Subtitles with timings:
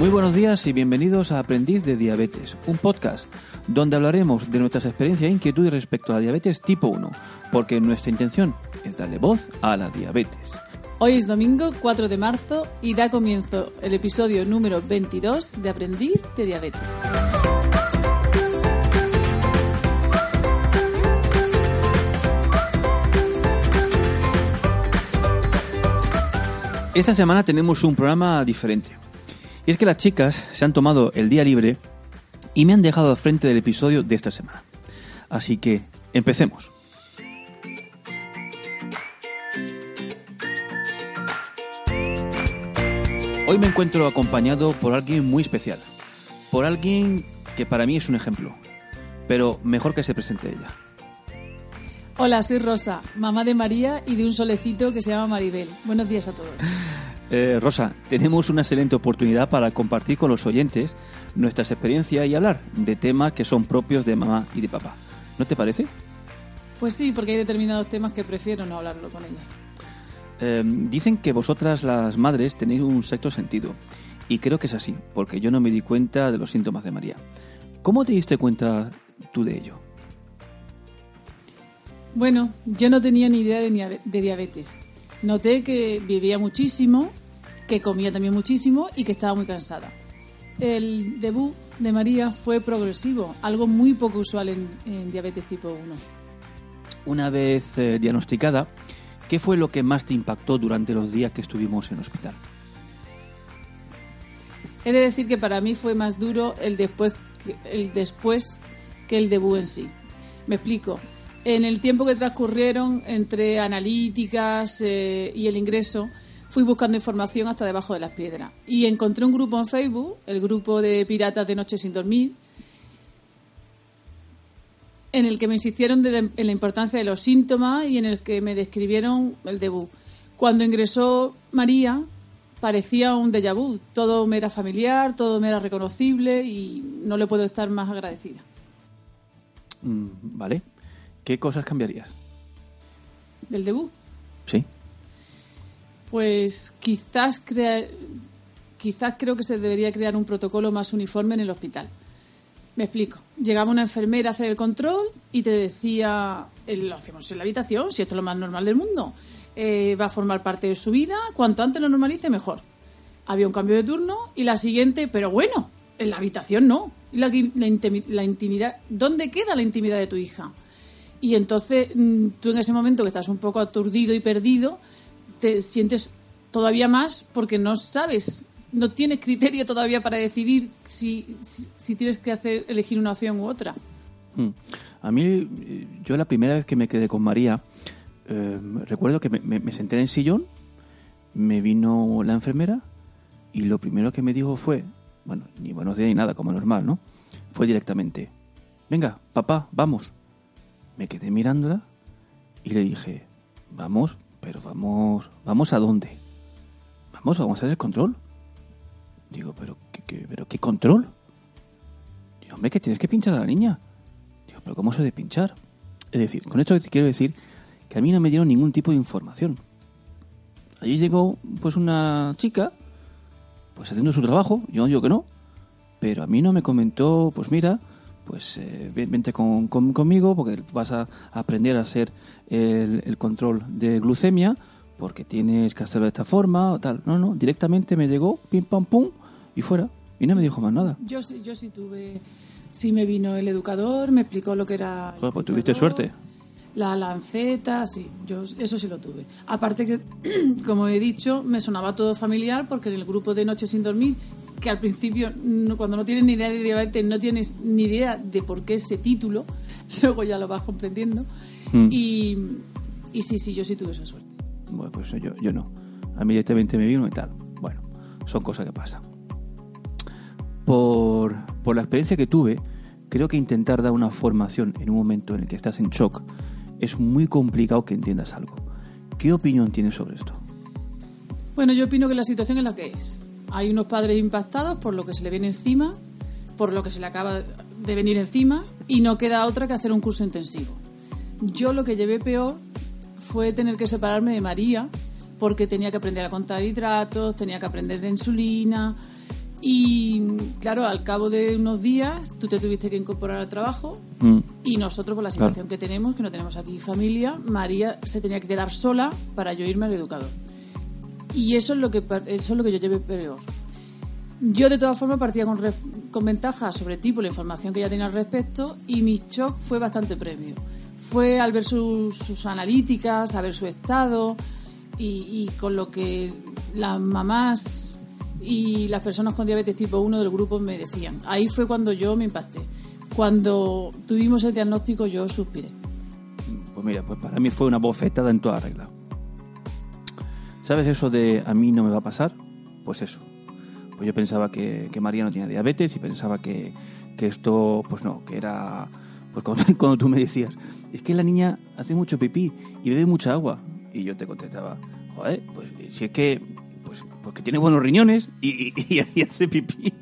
[0.00, 3.26] Muy buenos días y bienvenidos a Aprendiz de Diabetes, un podcast
[3.66, 7.10] donde hablaremos de nuestras experiencias e inquietudes respecto a la diabetes tipo 1,
[7.52, 10.52] porque nuestra intención es darle voz a la diabetes.
[11.00, 16.22] Hoy es domingo 4 de marzo y da comienzo el episodio número 22 de Aprendiz
[16.34, 16.80] de Diabetes.
[26.94, 29.00] Esta semana tenemos un programa diferente.
[29.70, 31.76] Y es que las chicas se han tomado el día libre
[32.54, 34.64] y me han dejado al frente del episodio de esta semana.
[35.28, 36.72] Así que empecemos.
[43.46, 45.78] Hoy me encuentro acompañado por alguien muy especial,
[46.50, 47.24] por alguien
[47.56, 48.52] que para mí es un ejemplo,
[49.28, 50.66] pero mejor que se presente ella.
[52.16, 55.68] Hola, soy Rosa, mamá de María y de un solecito que se llama Maribel.
[55.84, 56.50] Buenos días a todos.
[57.30, 60.96] Eh, Rosa, tenemos una excelente oportunidad para compartir con los oyentes
[61.36, 64.94] nuestras experiencias y hablar de temas que son propios de mamá y de papá.
[65.38, 65.86] ¿No te parece?
[66.80, 69.44] Pues sí, porque hay determinados temas que prefiero no hablarlo con ellas.
[70.40, 73.74] Eh, dicen que vosotras las madres tenéis un sexto sentido.
[74.28, 76.90] Y creo que es así, porque yo no me di cuenta de los síntomas de
[76.90, 77.16] María.
[77.82, 78.90] ¿Cómo te diste cuenta
[79.32, 79.78] tú de ello?
[82.14, 84.78] Bueno, yo no tenía ni idea de, de diabetes.
[85.22, 87.10] Noté que vivía muchísimo,
[87.70, 89.92] que comía también muchísimo y que estaba muy cansada.
[90.58, 95.78] El debut de María fue progresivo, algo muy poco usual en, en diabetes tipo 1.
[97.06, 98.66] Una vez eh, diagnosticada,
[99.28, 102.34] ¿qué fue lo que más te impactó durante los días que estuvimos en hospital?
[104.84, 107.14] He de decir que para mí fue más duro el después,
[107.70, 108.60] el después
[109.06, 109.88] que el debut en sí.
[110.48, 110.98] Me explico.
[111.44, 116.10] En el tiempo que transcurrieron entre analíticas eh, y el ingreso,
[116.50, 118.52] fui buscando información hasta debajo de las piedras.
[118.66, 122.32] Y encontré un grupo en Facebook, el grupo de Piratas de Noche sin Dormir,
[125.12, 128.04] en el que me insistieron de la, en la importancia de los síntomas y en
[128.04, 129.88] el que me describieron el debut.
[130.36, 132.02] Cuando ingresó María,
[132.60, 133.78] parecía un déjà vu.
[133.94, 138.40] Todo me era familiar, todo me era reconocible y no le puedo estar más agradecida.
[139.82, 140.62] Mm, vale.
[141.22, 142.08] ¿Qué cosas cambiarías?
[143.48, 143.90] ¿Del debut?
[144.46, 144.64] Sí.
[146.10, 147.86] Pues quizás, crea...
[148.78, 151.88] quizás creo que se debería crear un protocolo más uniforme en el hospital.
[152.76, 153.18] Me explico.
[153.42, 157.92] Llegaba una enfermera a hacer el control y te decía, lo hacemos en la habitación,
[157.92, 159.12] si esto es lo más normal del mundo.
[159.56, 162.60] Eh, va a formar parte de su vida, cuanto antes lo normalice, mejor.
[163.26, 166.90] Había un cambio de turno y la siguiente, pero bueno, en la habitación no.
[167.12, 170.52] La, la, la intimidad, ¿dónde queda la intimidad de tu hija?
[171.20, 174.78] Y entonces mm, tú en ese momento que estás un poco aturdido y perdido,
[175.40, 176.10] te sientes
[176.50, 181.36] todavía más porque no sabes, no tienes criterio todavía para decidir si,
[181.78, 183.74] si, tienes que hacer elegir una opción u otra.
[184.36, 184.50] Hmm.
[185.02, 187.62] A mí, yo la primera vez que me quedé con María,
[188.28, 190.44] eh, recuerdo que me, senté en el sillón,
[191.34, 192.82] me vino la enfermera
[193.52, 194.84] y lo primero que me dijo fue,
[195.24, 196.98] bueno, ni buenos días ni nada, como normal, ¿no?
[197.52, 198.30] Fue directamente,
[198.88, 200.12] venga, papá, vamos.
[200.96, 201.82] Me quedé mirándola
[202.62, 203.24] y le dije,
[203.70, 206.10] vamos, pero vamos, ¿vamos a dónde?
[207.12, 208.16] Vamos, vamos a hacer el control.
[209.30, 211.08] Digo, pero ¿qué, pero qué control?
[212.40, 213.78] Digo, hombre, que tienes que pinchar a la niña.
[214.46, 215.54] Digo, pero ¿cómo se de pinchar?
[216.10, 217.34] Es decir, con esto quiero decir
[217.88, 219.56] que a mí no me dieron ningún tipo de información.
[220.80, 222.72] Allí llegó pues una chica,
[223.74, 225.24] pues haciendo su trabajo, yo digo que no,
[226.00, 227.78] pero a mí no me comentó, pues mira,
[228.24, 232.12] pues eh, vente con, con, conmigo porque vas a aprender a hacer
[232.48, 234.56] el, el, control de glucemia
[234.98, 237.02] porque tienes que hacerlo de esta forma o tal.
[237.06, 239.08] No, no, directamente me llegó, pim, pam, pum,
[239.56, 239.88] y fuera.
[240.20, 240.96] Y no me dijo más nada.
[241.04, 242.20] Yo, yo sí tuve,
[242.70, 245.14] sí me vino el educador, me explicó lo que era...
[245.18, 246.12] Pues tuviste suerte.
[246.74, 249.24] La lanceta, sí, yo eso sí lo tuve.
[249.46, 250.00] Aparte que,
[250.66, 254.14] como he dicho, me sonaba todo familiar porque en el grupo de Noche sin dormir
[254.60, 255.32] que al principio,
[255.76, 258.98] cuando no tienes ni idea de diabetes, no tienes ni idea de por qué ese
[258.98, 259.44] título,
[260.02, 261.24] luego ya lo vas comprendiendo.
[261.72, 261.88] Mm.
[261.90, 262.38] Y,
[263.12, 264.28] y, sí, sí, yo sí tuve esa suerte.
[264.70, 265.70] Bueno, pues yo, yo no.
[266.16, 267.30] A mí directamente me vino y tal.
[267.60, 267.80] Bueno,
[268.26, 269.02] son cosas que pasan.
[270.64, 271.34] Por,
[271.64, 272.56] por la experiencia que tuve,
[273.08, 276.22] creo que intentar dar una formación en un momento en el que estás en shock
[276.78, 278.54] es muy complicado que entiendas algo.
[279.18, 280.34] ¿Qué opinión tienes sobre esto?
[281.56, 284.94] Bueno, yo opino que la situación es la que es hay unos padres impactados por
[284.94, 285.92] lo que se le viene encima,
[286.56, 289.92] por lo que se le acaba de venir encima, y no queda otra que hacer
[289.92, 290.76] un curso intensivo.
[291.40, 292.56] Yo lo que llevé peor
[293.32, 294.88] fue tener que separarme de María,
[295.38, 298.94] porque tenía que aprender a contar hidratos, tenía que aprender de insulina,
[299.62, 300.22] Y
[300.58, 304.38] claro, al cabo de unos días tú te tuviste que incorporar al trabajo Mm.
[304.64, 308.40] y nosotros, por la situación que tenemos, que no tenemos aquí familia, María se tenía
[308.40, 310.30] que quedar sola para yo irme al educador.
[311.34, 313.38] Y eso es lo que, eso es lo que yo llevé peor.
[314.40, 315.60] Yo de todas formas partía con,
[316.10, 319.58] con ventajas sobre ti por la información que ya tenía al respecto y mi shock
[319.58, 320.54] fue bastante previo.
[321.10, 324.36] Fue al ver sus, sus analíticas, a ver su estado
[324.96, 326.32] y, y con lo que
[326.74, 328.00] las mamás
[328.40, 331.18] y las personas con diabetes tipo 1 del grupo me decían.
[331.26, 332.60] Ahí fue cuando yo me impacté.
[333.14, 335.68] Cuando tuvimos el diagnóstico yo suspiré.
[336.74, 338.88] Pues mira, pues para mí fue una bofetada en toda regla.
[340.70, 342.30] ¿Sabes eso de a mí no me va a pasar?
[342.84, 343.18] Pues eso.
[343.96, 346.72] Pues yo pensaba que, que María no tenía diabetes y pensaba que,
[347.18, 348.86] que esto, pues no, que era...
[349.32, 350.54] Pues cuando, cuando tú me decías,
[350.92, 352.52] es que la niña hace mucho pipí
[352.84, 353.58] y bebe mucha agua.
[353.92, 354.78] Y yo te contestaba,
[355.16, 356.40] joder, pues si es que...
[356.84, 359.92] Pues porque tiene buenos riñones y, y, y hace pipí.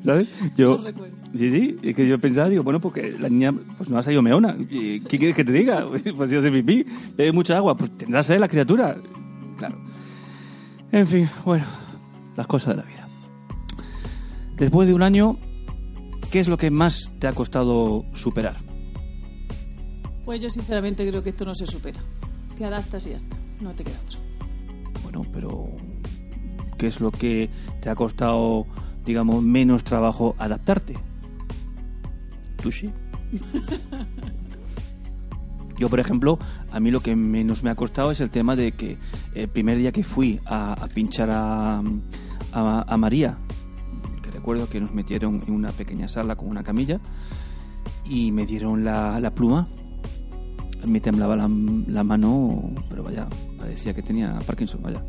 [0.02, 0.26] ¿Sabes?
[0.56, 1.19] Yo, recuerdo.
[1.36, 4.20] Sí, sí, es que yo pensaba, digo, bueno, porque la niña pues no ha salido
[4.20, 4.56] meona.
[4.56, 5.86] ¿Qué quieres que te diga?
[6.16, 6.84] Pues si hace pipí,
[7.16, 8.96] bebe mucha agua, pues tendrá sed la criatura.
[9.56, 9.78] Claro.
[10.90, 11.64] En fin, bueno,
[12.36, 13.06] las cosas de la vida.
[14.56, 15.36] Después de un año,
[16.32, 18.56] ¿qué es lo que más te ha costado superar?
[20.24, 22.00] Pues yo sinceramente creo que esto no se supera.
[22.58, 23.36] Te adaptas y ya está.
[23.62, 24.18] No te queda otro.
[25.04, 25.66] Bueno, pero
[26.76, 27.48] ¿qué es lo que
[27.80, 28.66] te ha costado,
[29.04, 30.94] digamos, menos trabajo adaptarte?
[35.78, 36.38] Yo, por ejemplo,
[36.72, 38.98] a mí lo que menos me ha costado es el tema de que
[39.34, 41.82] el primer día que fui a, pinchar a,
[42.98, 43.38] María,
[44.22, 47.00] que recuerdo que nos metieron en una pequeña sala con una camilla
[48.04, 49.68] y me dieron la, pluma,
[50.86, 51.48] me temblaba la,
[51.86, 53.26] la mano, pero vaya,
[53.56, 55.02] parecía que tenía Parkinson, vaya.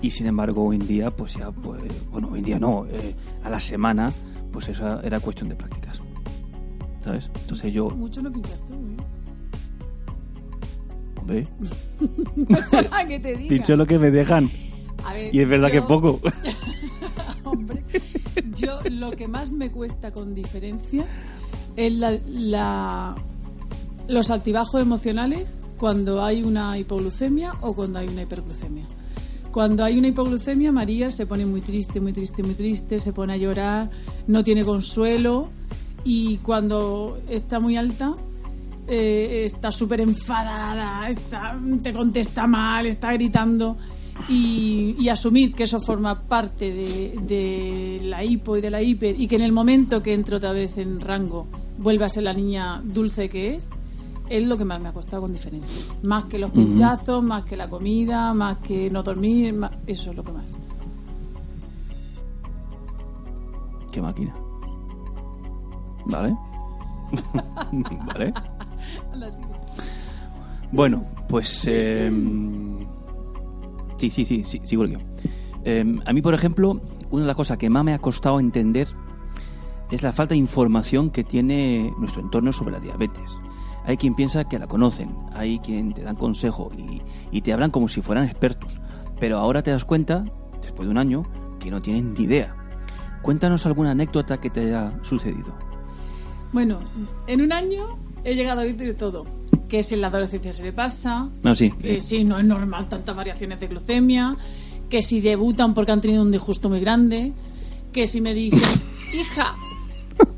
[0.00, 1.80] Y sin embargo, hoy en día, pues ya, pues,
[2.10, 3.14] bueno, hoy en día no, eh,
[3.44, 4.10] a la semana,
[4.50, 6.00] pues eso era cuestión de prácticas.
[7.04, 7.28] ¿Sabes?
[7.40, 8.96] Entonces yo, Mucho no pinchas tú, ¿eh?
[11.20, 11.46] hombre,
[13.08, 13.48] que te diga.
[13.48, 14.50] pincho lo que me dejan.
[15.04, 16.20] A ver, Y es verdad yo- que poco.
[17.44, 17.82] Hombre,
[18.56, 21.04] yo lo que más me cuesta con diferencia
[21.76, 23.14] es la, la-
[24.08, 28.84] los altibajos emocionales cuando hay una hipoglucemia o cuando hay una hiperglucemia.
[29.50, 33.34] Cuando hay una hipoglucemia, María se pone muy triste, muy triste, muy triste, se pone
[33.34, 33.90] a llorar,
[34.26, 35.50] no tiene consuelo
[36.04, 38.14] y cuando está muy alta
[38.88, 43.76] eh, está súper enfadada, está, te contesta mal, está gritando
[44.28, 49.18] y, y asumir que eso forma parte de, de la hipo y de la hiper
[49.20, 51.46] y que en el momento que entre otra vez en rango
[51.78, 53.68] vuelva a ser la niña dulce que es,
[54.28, 55.70] es lo que más me ha costado con diferencia.
[56.02, 60.16] Más que los pinchazos, más que la comida, más que no dormir, más- eso es
[60.16, 60.58] lo que más.
[63.92, 64.34] Qué máquina.
[66.06, 66.36] ¿Vale?
[68.06, 68.32] ¿Vale?
[70.72, 71.66] Bueno, pues...
[71.68, 72.10] eh,
[73.96, 74.84] sí, sí, sí, sí, sigo.
[75.64, 78.88] Eh, a mí, por ejemplo, una de las cosas que más me ha costado entender
[79.90, 83.30] es la falta de información que tiene nuestro entorno sobre la diabetes.
[83.84, 87.70] Hay quien piensa que la conocen, hay quien te dan consejo y, y te hablan
[87.70, 88.80] como si fueran expertos.
[89.20, 90.24] Pero ahora te das cuenta,
[90.62, 91.24] después de un año,
[91.60, 92.56] que no tienen ni idea.
[93.22, 95.54] Cuéntanos alguna anécdota que te haya sucedido.
[96.52, 96.78] Bueno,
[97.26, 99.26] en un año he llegado a oír de todo.
[99.68, 101.70] Que si en la adolescencia se le pasa, No, sí.
[101.70, 104.36] que si no es normal tantas variaciones de glucemia,
[104.90, 107.32] que si debutan porque han tenido un disgusto muy grande,
[107.90, 108.60] que si me dicen,
[109.14, 109.54] hija,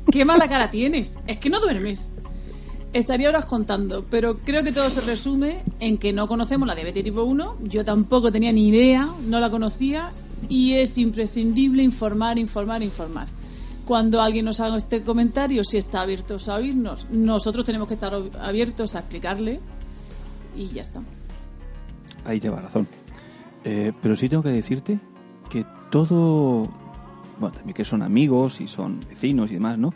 [0.09, 2.09] qué mala cara tienes, es que no duermes.
[2.93, 7.03] Estaría horas contando, pero creo que todo se resume en que no conocemos la diabetes
[7.03, 10.11] tipo 1, yo tampoco tenía ni idea, no la conocía
[10.47, 13.27] y es imprescindible informar, informar, informar.
[13.85, 18.13] Cuando alguien nos haga este comentario, si está abierto a oírnos, nosotros tenemos que estar
[18.39, 19.59] abiertos a explicarle
[20.55, 21.01] y ya está.
[22.25, 22.87] Ahí lleva razón.
[23.63, 24.99] Eh, pero sí tengo que decirte
[25.49, 26.63] que todo,
[27.39, 29.93] bueno, también que son amigos y son vecinos y demás, ¿no?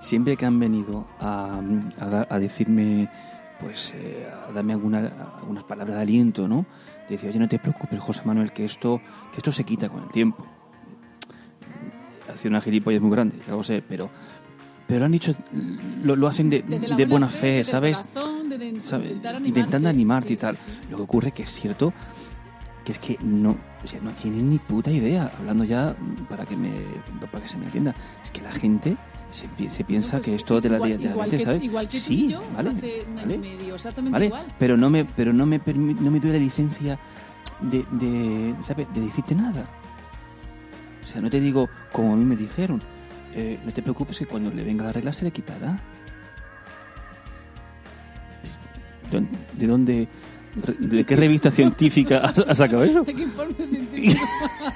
[0.00, 1.60] Siempre que han venido a,
[2.00, 3.08] a, a decirme,
[3.60, 6.66] pues, eh, a darme alguna, algunas palabras de aliento, ¿no?
[7.08, 9.00] De decir, oye, no te preocupes, José Manuel, que esto,
[9.32, 10.44] que esto se quita con el tiempo.
[12.32, 14.10] Hace una gilipollas muy grande, ya lo sé, pero,
[14.86, 15.34] pero lo han dicho,
[16.04, 17.98] lo, lo hacen de, de buena fe, desde el ¿sabes?
[17.98, 19.10] corazón, in- ¿sabes?
[19.12, 19.48] animarte.
[19.48, 20.56] intentando animarte y Sí, tal.
[20.56, 20.90] sí, sí.
[20.90, 21.92] Lo que ocurre que es cierto
[22.84, 23.54] que es que no,
[23.84, 25.30] o sea, no tienen ni puta idea.
[25.38, 25.94] Hablando ya
[26.28, 26.70] para que me
[27.30, 27.94] para que se me entienda,
[28.24, 28.96] es que la gente
[29.30, 31.62] se, pi- se piensa No, pues que esto de la igual, de la que, ¿sabes?
[31.64, 34.26] igual que tú sí, y yo, vale, hace un año vale, y medio, exactamente vale,
[34.26, 34.46] igual.
[34.58, 36.98] pero no me pero no me no me doy la licencia
[37.60, 38.86] de, de ¿sabes?
[38.94, 39.68] de decirte nada.
[41.08, 42.82] O sea, no te digo como a mí me dijeron.
[43.34, 45.78] Eh, no te preocupes que cuando le venga la regla se le quitará.
[49.54, 50.06] ¿De dónde?
[50.78, 53.04] ¿De qué revista científica has sacado eso?
[53.04, 54.22] ¿De qué informe científico?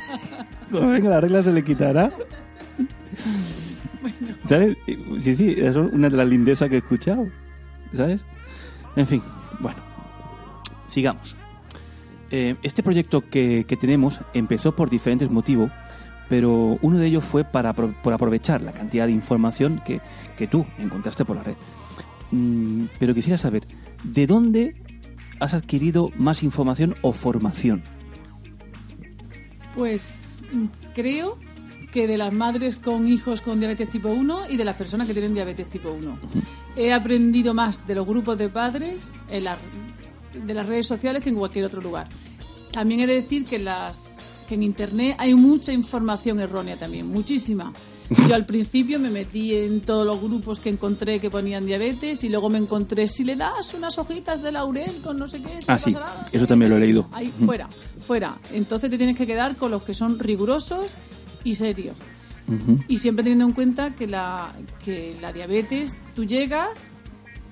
[0.71, 2.11] Cuando venga la regla se le quitará.
[4.01, 4.77] bueno, ¿Sabes?
[5.21, 7.29] Sí, sí, eso es una de las lindezas que he escuchado.
[7.95, 8.23] ¿Sabes?
[8.97, 9.23] En fin,
[9.61, 9.79] bueno.
[10.87, 11.37] Sigamos.
[12.31, 15.71] Eh, este proyecto que, que tenemos empezó por diferentes motivos,
[16.33, 20.01] pero uno de ellos fue para por aprovechar la cantidad de información que,
[20.35, 21.57] que tú encontraste por la red.
[22.31, 23.67] Mm, pero quisiera saber,
[24.03, 24.75] ¿de dónde
[25.41, 27.83] has adquirido más información o formación?
[29.75, 31.37] pues mm, creo
[31.93, 35.13] que de las madres con hijos con diabetes tipo 1 y de las personas que
[35.13, 36.19] tienen diabetes tipo 1.
[36.77, 39.45] He aprendido más de los grupos de padres en
[40.47, 42.09] de las redes sociales que en cualquier otro lugar.
[42.71, 44.12] También he de decir que, las,
[44.53, 47.73] que en Internet hay mucha información errónea también, muchísima.
[48.29, 52.29] Yo al principio me metí en todos los grupos que encontré que ponían diabetes y
[52.29, 55.79] luego me encontré, si le das unas hojitas de laurel con no sé qué, Ah,
[55.79, 56.27] sí, pasará".
[56.31, 57.09] eso también lo he leído.
[57.13, 57.71] Ahí, fuera,
[58.07, 58.37] fuera.
[58.53, 60.91] Entonces te tienes que quedar con los que son rigurosos
[61.45, 61.97] y serios.
[62.89, 64.53] Y siempre teniendo en cuenta que la,
[64.85, 66.69] que la diabetes, tú llegas,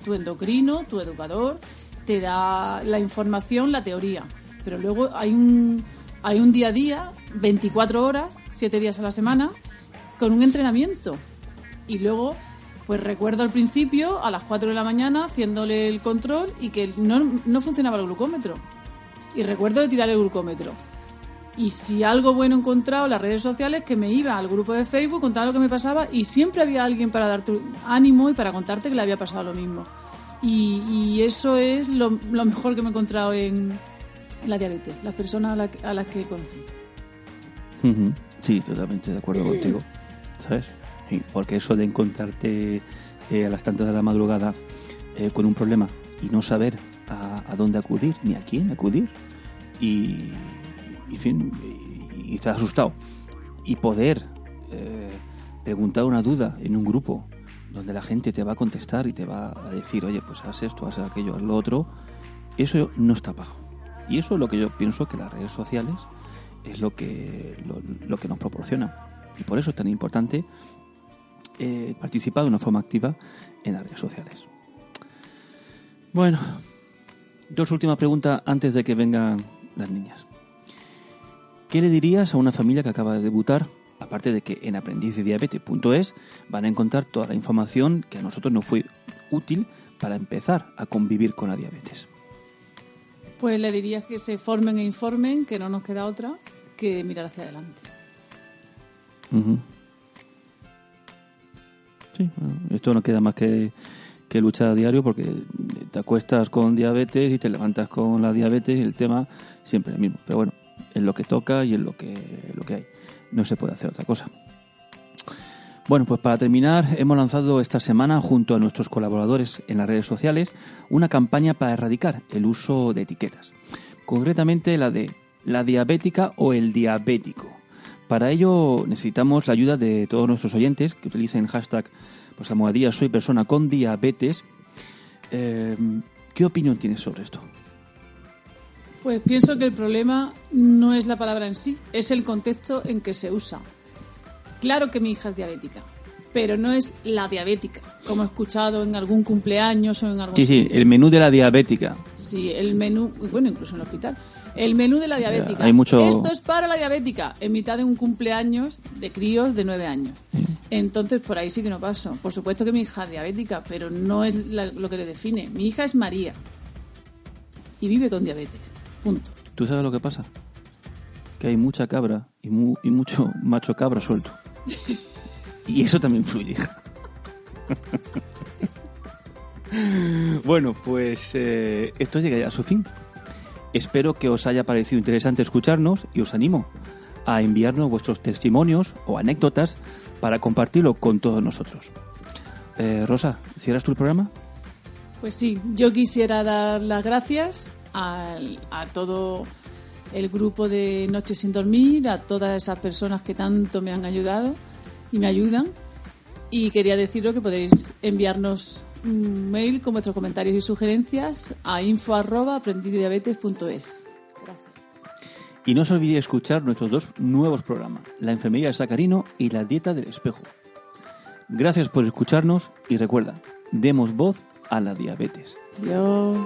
[0.05, 1.59] tu endocrino, tu educador,
[2.05, 4.23] te da la información, la teoría.
[4.63, 5.83] Pero luego hay un,
[6.23, 9.51] hay un día a día, 24 horas, 7 días a la semana,
[10.19, 11.17] con un entrenamiento.
[11.87, 12.35] Y luego,
[12.85, 16.93] pues recuerdo al principio, a las 4 de la mañana, haciéndole el control y que
[16.97, 18.55] no, no funcionaba el glucómetro.
[19.35, 20.73] Y recuerdo de tirar el glucómetro.
[21.57, 24.85] Y si algo bueno encontrado en las redes sociales, que me iba al grupo de
[24.85, 28.53] Facebook, contaba lo que me pasaba y siempre había alguien para darte ánimo y para
[28.53, 29.85] contarte que le había pasado lo mismo.
[30.41, 33.77] Y, y eso es lo, lo mejor que me he encontrado en, en
[34.47, 36.57] la diabetes, las personas a, la- a las que conocí.
[37.83, 38.11] Ujú.
[38.41, 39.81] Sí, totalmente de acuerdo contigo.
[40.39, 40.65] ¿Sabes?
[41.09, 42.81] Sí, porque eso de encontrarte
[43.29, 44.53] eh, a las tantas de la madrugada
[45.17, 45.87] eh, con un problema
[46.23, 46.75] y no saber
[47.09, 49.09] a, a dónde acudir ni a quién acudir
[49.79, 50.31] y,
[51.09, 51.51] y, en fin,
[52.25, 52.93] y, y estás asustado
[53.65, 54.23] y poder
[54.71, 55.09] eh,
[55.63, 57.25] preguntar una duda en un grupo
[57.71, 60.63] donde la gente te va a contestar y te va a decir, oye, pues haz
[60.63, 61.85] esto, haz aquello, haz lo otro,
[62.57, 63.51] eso no está pago.
[64.11, 65.95] Y eso es lo que yo pienso que las redes sociales
[66.65, 67.55] es lo que,
[68.05, 68.93] lo, que nos proporciona.
[69.39, 70.43] Y por eso es tan importante
[71.57, 73.15] eh, participar de una forma activa
[73.63, 74.43] en las redes sociales.
[76.11, 76.39] Bueno,
[77.49, 79.45] dos últimas preguntas antes de que vengan
[79.77, 80.27] las niñas.
[81.69, 83.69] ¿Qué le dirías a una familia que acaba de debutar?
[84.01, 86.15] Aparte de que en aprendizdiabetes.es
[86.49, 88.83] van a encontrar toda la información que a nosotros nos fue
[89.31, 89.67] útil
[90.01, 92.09] para empezar a convivir con la diabetes.
[93.41, 96.37] Pues le dirías que se formen e informen, que no nos queda otra
[96.77, 97.81] que mirar hacia adelante.
[102.15, 102.29] Sí,
[102.69, 103.71] esto no queda más que,
[104.29, 105.25] que luchar a diario porque
[105.89, 109.27] te acuestas con diabetes y te levantas con la diabetes y el tema
[109.63, 110.19] siempre es el mismo.
[110.27, 110.53] Pero bueno,
[110.93, 112.13] es lo que toca y es lo que,
[112.53, 112.85] lo que hay.
[113.31, 114.29] No se puede hacer otra cosa.
[115.87, 120.05] Bueno, pues para terminar, hemos lanzado esta semana, junto a nuestros colaboradores en las redes
[120.05, 120.53] sociales,
[120.89, 123.51] una campaña para erradicar el uso de etiquetas.
[124.05, 125.11] Concretamente la de
[125.43, 127.49] la diabética o el diabético.
[128.07, 131.85] Para ello necesitamos la ayuda de todos nuestros oyentes que utilicen hashtag
[132.35, 134.43] pues, soy persona con diabetes.
[135.31, 135.77] Eh,
[136.33, 137.39] ¿Qué opinión tienes sobre esto?
[139.03, 143.01] Pues pienso que el problema no es la palabra en sí, es el contexto en
[143.01, 143.59] que se usa.
[144.61, 145.81] Claro que mi hija es diabética,
[146.33, 150.45] pero no es la diabética, como he escuchado en algún cumpleaños o en algún Sí,
[150.45, 151.97] sí, el menú de la diabética.
[152.17, 154.15] Sí, el menú, bueno, incluso en el hospital.
[154.55, 155.63] El menú de la diabética.
[155.65, 159.63] hay mucho- Esto es para la diabética, en mitad de un cumpleaños de críos de
[159.65, 160.13] nueve años.
[160.69, 162.17] Entonces, por ahí sí que no paso.
[162.21, 165.49] Por supuesto que mi hija es diabética, pero no es la- lo que le define.
[165.53, 166.33] Mi hija es María
[167.79, 168.59] y vive con diabetes.
[169.03, 169.31] Punto.
[169.55, 170.23] ¿Tú sabes lo que pasa?
[171.39, 174.31] Que hay mucha cabra y, mu- y mucho macho cabra suelto.
[175.67, 176.81] Y eso también hija.
[180.43, 182.85] bueno, pues eh, esto llega ya a su fin.
[183.73, 186.65] Espero que os haya parecido interesante escucharnos y os animo
[187.25, 189.77] a enviarnos vuestros testimonios o anécdotas
[190.19, 191.91] para compartirlo con todos nosotros.
[192.77, 194.29] Eh, Rosa, ¿cierras tú el programa?
[195.21, 199.43] Pues sí, yo quisiera dar las gracias al- a todo
[200.13, 204.55] el grupo de Noches sin Dormir, a todas esas personas que tanto me han ayudado
[205.11, 205.67] y me ayudan.
[206.49, 214.03] Y quería deciros que podéis enviarnos un mail con vuestros comentarios y sugerencias a info@aprendizdiabetes.es.
[214.43, 214.73] Gracias.
[215.65, 219.63] Y no se olvide escuchar nuestros dos nuevos programas, La enfermería del sacarino y La
[219.63, 220.41] dieta del espejo.
[221.49, 223.33] Gracias por escucharnos y recuerda,
[223.71, 224.37] demos voz
[224.69, 225.55] a la diabetes.
[225.81, 226.37] Adiós.